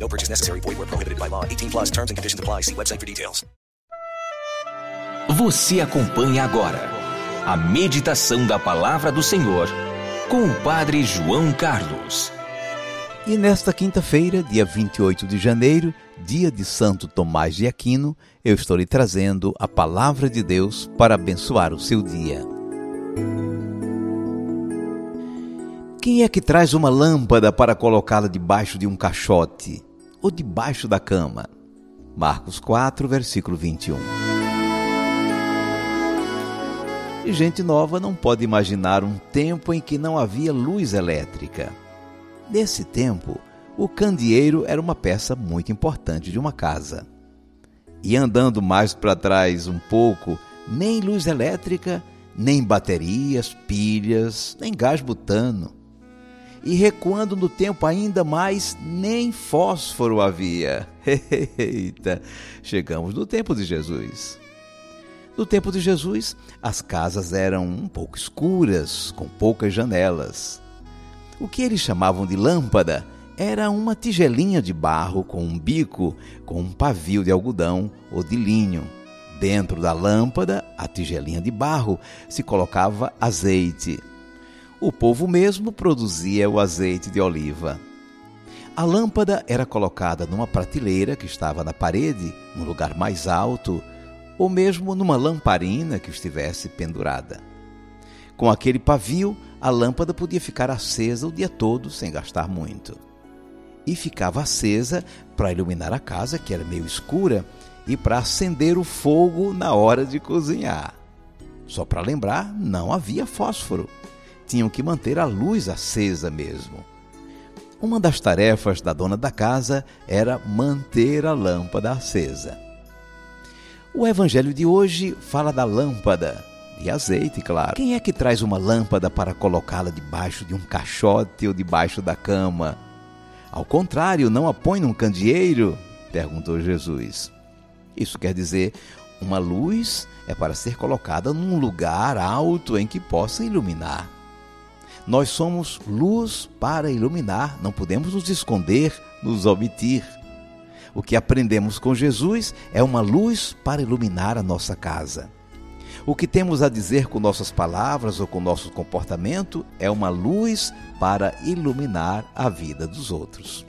[0.00, 0.60] No purchase necessary.
[0.60, 1.44] Void where prohibited by law.
[1.44, 2.62] 18 plus terms and conditions apply.
[2.62, 3.44] See website for details.
[5.28, 6.90] Você acompanha agora
[7.46, 9.68] a meditação da palavra do Senhor
[10.28, 12.32] com o Padre João Carlos.
[13.26, 15.94] E nesta quinta-feira, dia 28 de janeiro,
[16.24, 21.14] dia de Santo Tomás de Aquino, eu estou lhe trazendo a palavra de Deus para
[21.14, 22.42] abençoar o seu dia.
[26.02, 29.84] Quem é que traz uma lâmpada para colocá-la debaixo de um caixote
[30.20, 31.46] ou debaixo da cama?
[32.16, 33.96] Marcos 4, versículo 21.
[37.24, 41.72] E gente nova não pode imaginar um tempo em que não havia luz elétrica.
[42.50, 43.38] Nesse tempo,
[43.76, 47.06] o candeeiro era uma peça muito importante de uma casa.
[48.02, 52.02] E andando mais para trás um pouco, nem luz elétrica,
[52.36, 55.79] nem baterias, pilhas, nem gás butano.
[56.62, 60.86] E recuando no tempo ainda mais, nem fósforo havia.
[61.56, 62.20] Eita,
[62.62, 64.38] chegamos no tempo de Jesus.
[65.36, 70.60] No tempo de Jesus, as casas eram um pouco escuras, com poucas janelas.
[71.40, 73.06] O que eles chamavam de lâmpada
[73.38, 76.14] era uma tigelinha de barro com um bico
[76.44, 78.86] com um pavio de algodão ou de linho.
[79.40, 83.98] Dentro da lâmpada, a tigelinha de barro, se colocava azeite.
[84.80, 87.78] O povo mesmo produzia o azeite de oliva.
[88.74, 93.82] A lâmpada era colocada numa prateleira que estava na parede, num lugar mais alto,
[94.38, 97.42] ou mesmo numa lamparina que estivesse pendurada.
[98.38, 102.96] Com aquele pavio, a lâmpada podia ficar acesa o dia todo sem gastar muito.
[103.86, 105.04] E ficava acesa
[105.36, 107.44] para iluminar a casa, que era meio escura,
[107.86, 110.94] e para acender o fogo na hora de cozinhar.
[111.66, 113.86] Só para lembrar, não havia fósforo.
[114.50, 116.84] Tinham que manter a luz acesa mesmo.
[117.80, 122.58] Uma das tarefas da dona da casa era manter a lâmpada acesa.
[123.94, 126.44] O evangelho de hoje fala da lâmpada,
[126.80, 127.76] e azeite, claro.
[127.76, 132.16] Quem é que traz uma lâmpada para colocá-la debaixo de um caixote ou debaixo da
[132.16, 132.76] cama?
[133.52, 135.78] Ao contrário, não a põe num candeeiro?
[136.10, 137.30] perguntou Jesus.
[137.96, 138.72] Isso quer dizer,
[139.22, 144.18] uma luz é para ser colocada num lugar alto em que possa iluminar.
[145.10, 148.94] Nós somos luz para iluminar, não podemos nos esconder,
[149.24, 150.04] nos omitir.
[150.94, 155.28] O que aprendemos com Jesus é uma luz para iluminar a nossa casa.
[156.06, 160.72] O que temos a dizer com nossas palavras ou com nosso comportamento é uma luz
[161.00, 163.66] para iluminar a vida dos outros.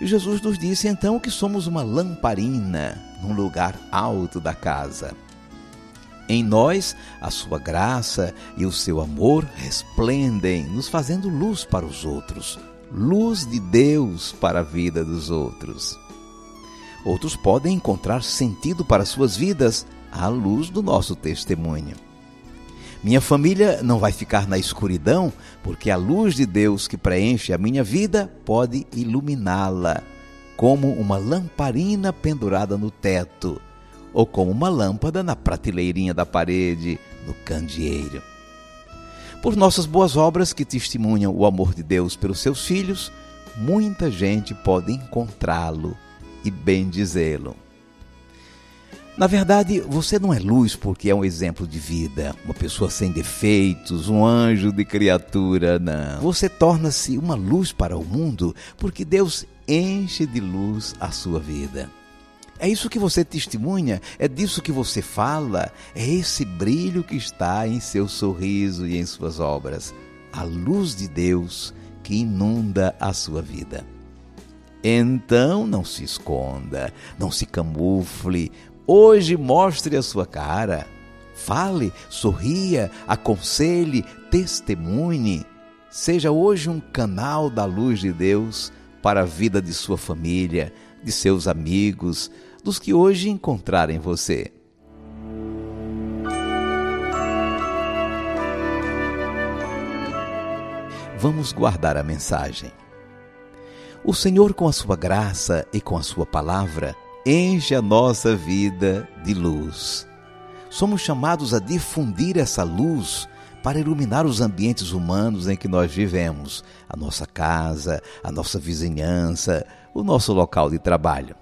[0.00, 5.14] E Jesus nos disse então que somos uma lamparina num lugar alto da casa.
[6.30, 12.04] Em nós, a sua graça e o seu amor resplendem, nos fazendo luz para os
[12.04, 12.56] outros,
[12.88, 15.98] luz de Deus para a vida dos outros.
[17.04, 21.96] Outros podem encontrar sentido para suas vidas à luz do nosso testemunho.
[23.02, 25.32] Minha família não vai ficar na escuridão,
[25.64, 30.00] porque a luz de Deus que preenche a minha vida pode iluminá-la,
[30.56, 33.60] como uma lamparina pendurada no teto,
[34.12, 38.22] ou como uma lâmpada na prateleirinha da parede, no candeeiro.
[39.42, 43.10] Por nossas boas obras que testemunham o amor de Deus pelos seus filhos,
[43.56, 45.96] muita gente pode encontrá-lo
[46.44, 47.56] e bendizê-lo.
[49.16, 53.10] Na verdade, você não é luz porque é um exemplo de vida, uma pessoa sem
[53.10, 56.20] defeitos, um anjo de criatura, não.
[56.20, 61.90] Você torna-se uma luz para o mundo porque Deus enche de luz a sua vida.
[62.60, 67.66] É isso que você testemunha, é disso que você fala, é esse brilho que está
[67.66, 69.94] em seu sorriso e em suas obras.
[70.32, 73.84] A luz de Deus que inunda a sua vida.
[74.82, 78.52] Então não se esconda, não se camufle,
[78.92, 80.84] Hoje mostre a sua cara.
[81.32, 85.46] Fale, sorria, aconselhe, testemunhe.
[85.88, 90.72] Seja hoje um canal da luz de Deus para a vida de sua família,
[91.04, 94.52] de seus amigos, dos que hoje encontrarem você.
[101.18, 102.72] Vamos guardar a mensagem.
[104.02, 106.96] O Senhor, com a sua graça e com a sua palavra,
[107.26, 110.08] enche a nossa vida de luz.
[110.70, 113.28] Somos chamados a difundir essa luz
[113.62, 119.66] para iluminar os ambientes humanos em que nós vivemos, a nossa casa, a nossa vizinhança,
[119.92, 121.36] o nosso local de trabalho.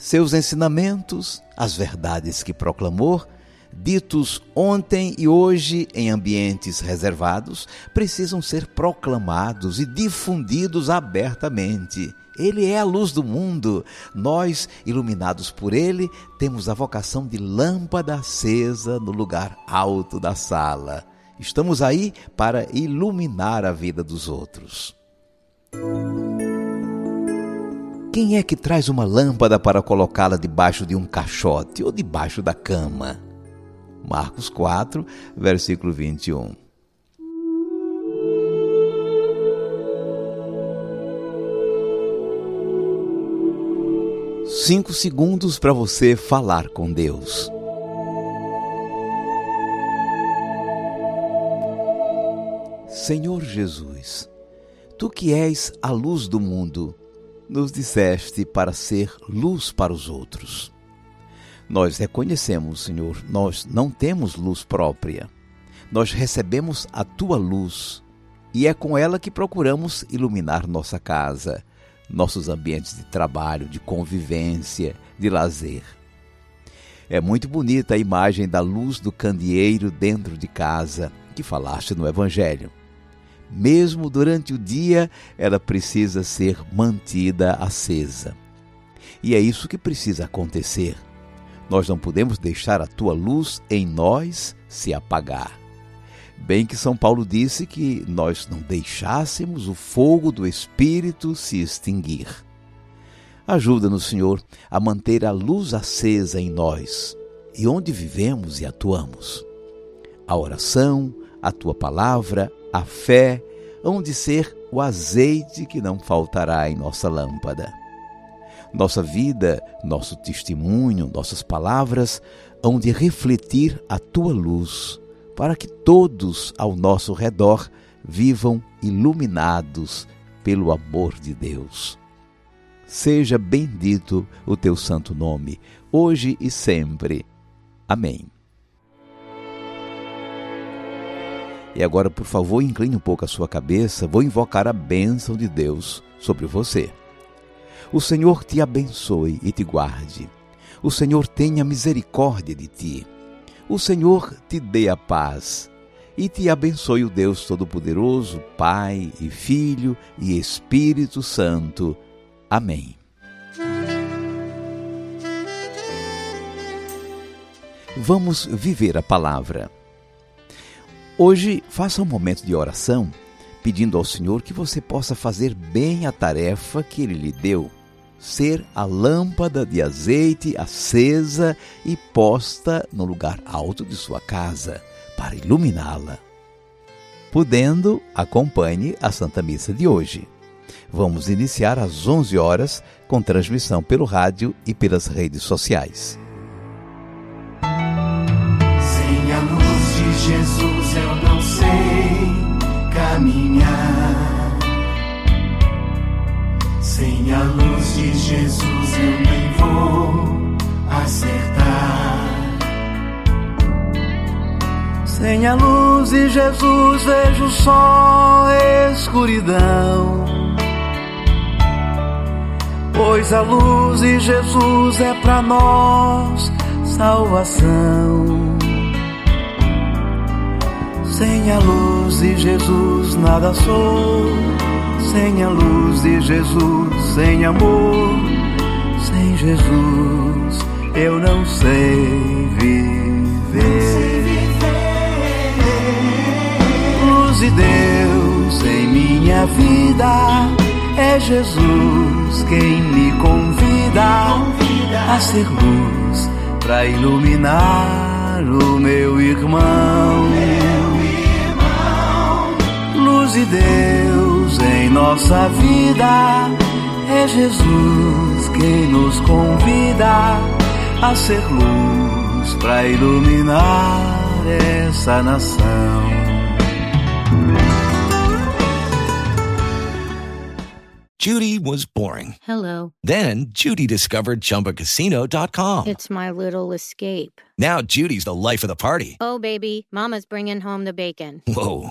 [0.00, 3.22] Seus ensinamentos, as verdades que proclamou,
[3.70, 12.14] ditos ontem e hoje em ambientes reservados, precisam ser proclamados e difundidos abertamente.
[12.38, 13.84] Ele é a luz do mundo.
[14.14, 16.08] Nós, iluminados por ele,
[16.38, 21.04] temos a vocação de lâmpada acesa no lugar alto da sala.
[21.38, 24.96] Estamos aí para iluminar a vida dos outros.
[28.12, 32.52] Quem é que traz uma lâmpada para colocá-la debaixo de um caixote ou debaixo da
[32.52, 33.22] cama?
[34.04, 36.56] Marcos 4, versículo 21.
[44.66, 47.48] Cinco segundos para você falar com Deus.
[52.88, 54.28] Senhor Jesus,
[54.98, 56.96] tu que és a luz do mundo,
[57.50, 60.72] nos disseste para ser luz para os outros.
[61.68, 65.28] Nós reconhecemos, Senhor, nós não temos luz própria.
[65.90, 68.02] Nós recebemos a tua luz
[68.54, 71.64] e é com ela que procuramos iluminar nossa casa,
[72.08, 75.82] nossos ambientes de trabalho, de convivência, de lazer.
[77.08, 82.06] É muito bonita a imagem da luz do candeeiro dentro de casa que falaste no
[82.06, 82.70] Evangelho.
[83.50, 88.36] Mesmo durante o dia, ela precisa ser mantida acesa.
[89.22, 90.96] E é isso que precisa acontecer
[91.70, 95.58] nós não podemos deixar a tua luz em nós se apagar.
[96.36, 102.26] Bem que São Paulo disse que nós não deixássemos o fogo do Espírito se extinguir.
[103.46, 107.16] Ajuda-nos, Senhor, a manter a luz acesa em nós
[107.56, 109.44] e onde vivemos e atuamos.
[110.26, 113.42] A oração, a tua palavra, a fé,
[113.84, 117.72] hão de ser o azeite que não faltará em nossa lâmpada.
[118.72, 122.22] Nossa vida, nosso testemunho, nossas palavras
[122.62, 125.00] hão de refletir a tua luz,
[125.34, 127.68] para que todos ao nosso redor
[128.04, 130.06] vivam iluminados
[130.44, 131.98] pelo amor de Deus.
[132.86, 135.60] Seja bendito o teu santo nome,
[135.92, 137.24] hoje e sempre.
[137.88, 138.26] Amém.
[141.80, 145.48] E agora, por favor, incline um pouco a sua cabeça, vou invocar a bênção de
[145.48, 146.92] Deus sobre você.
[147.90, 150.28] O Senhor te abençoe e te guarde.
[150.82, 153.06] O Senhor tenha misericórdia de ti.
[153.66, 155.70] O Senhor te dê a paz
[156.18, 161.96] e te abençoe o Deus Todo-Poderoso, Pai e Filho e Espírito Santo.
[162.50, 162.94] Amém.
[167.96, 169.79] Vamos viver a palavra.
[171.22, 173.12] Hoje, faça um momento de oração,
[173.62, 177.70] pedindo ao Senhor que você possa fazer bem a tarefa que Ele lhe deu
[178.18, 184.82] ser a lâmpada de azeite acesa e posta no lugar alto de sua casa,
[185.14, 186.18] para iluminá-la.
[187.30, 190.26] Podendo, acompanhe a Santa Missa de hoje.
[190.90, 196.18] Vamos iniciar às 11 horas com transmissão pelo rádio e pelas redes sociais.
[198.80, 200.59] Sem a luz de Jesus
[207.00, 210.54] Sem a luz de Jesus eu nem vou
[210.90, 212.18] acertar.
[215.06, 218.48] Sem a luz de Jesus vejo só
[218.92, 220.26] escuridão.
[222.92, 226.52] Pois a luz de Jesus é para nós
[226.84, 228.49] salvação.
[231.20, 234.24] Sem a luz de Jesus nada sou
[235.12, 238.08] sem a luz de Jesus, sem amor,
[239.02, 240.58] sem Jesus,
[240.94, 243.60] eu não sei viver.
[247.04, 250.48] Luz de Deus em minha vida,
[250.96, 254.36] é Jesus quem me convida
[255.14, 260.79] a ser luz para iluminar o meu irmão.
[263.30, 266.48] Luz de Deus em nossa vida.
[267.08, 270.36] É Jesus quem nos convida
[271.00, 274.44] a ser luz para iluminar
[274.88, 276.20] essa nação.
[281.20, 282.36] Judy was boring.
[282.40, 282.94] Hello.
[283.04, 285.86] Then Judy discovered ChumbaCasino.com.
[285.86, 287.42] It's my little escape.
[287.58, 289.18] Now Judy's the life of the party.
[289.20, 291.42] Oh, baby, Mama's bringing home the bacon.
[291.46, 291.90] Whoa,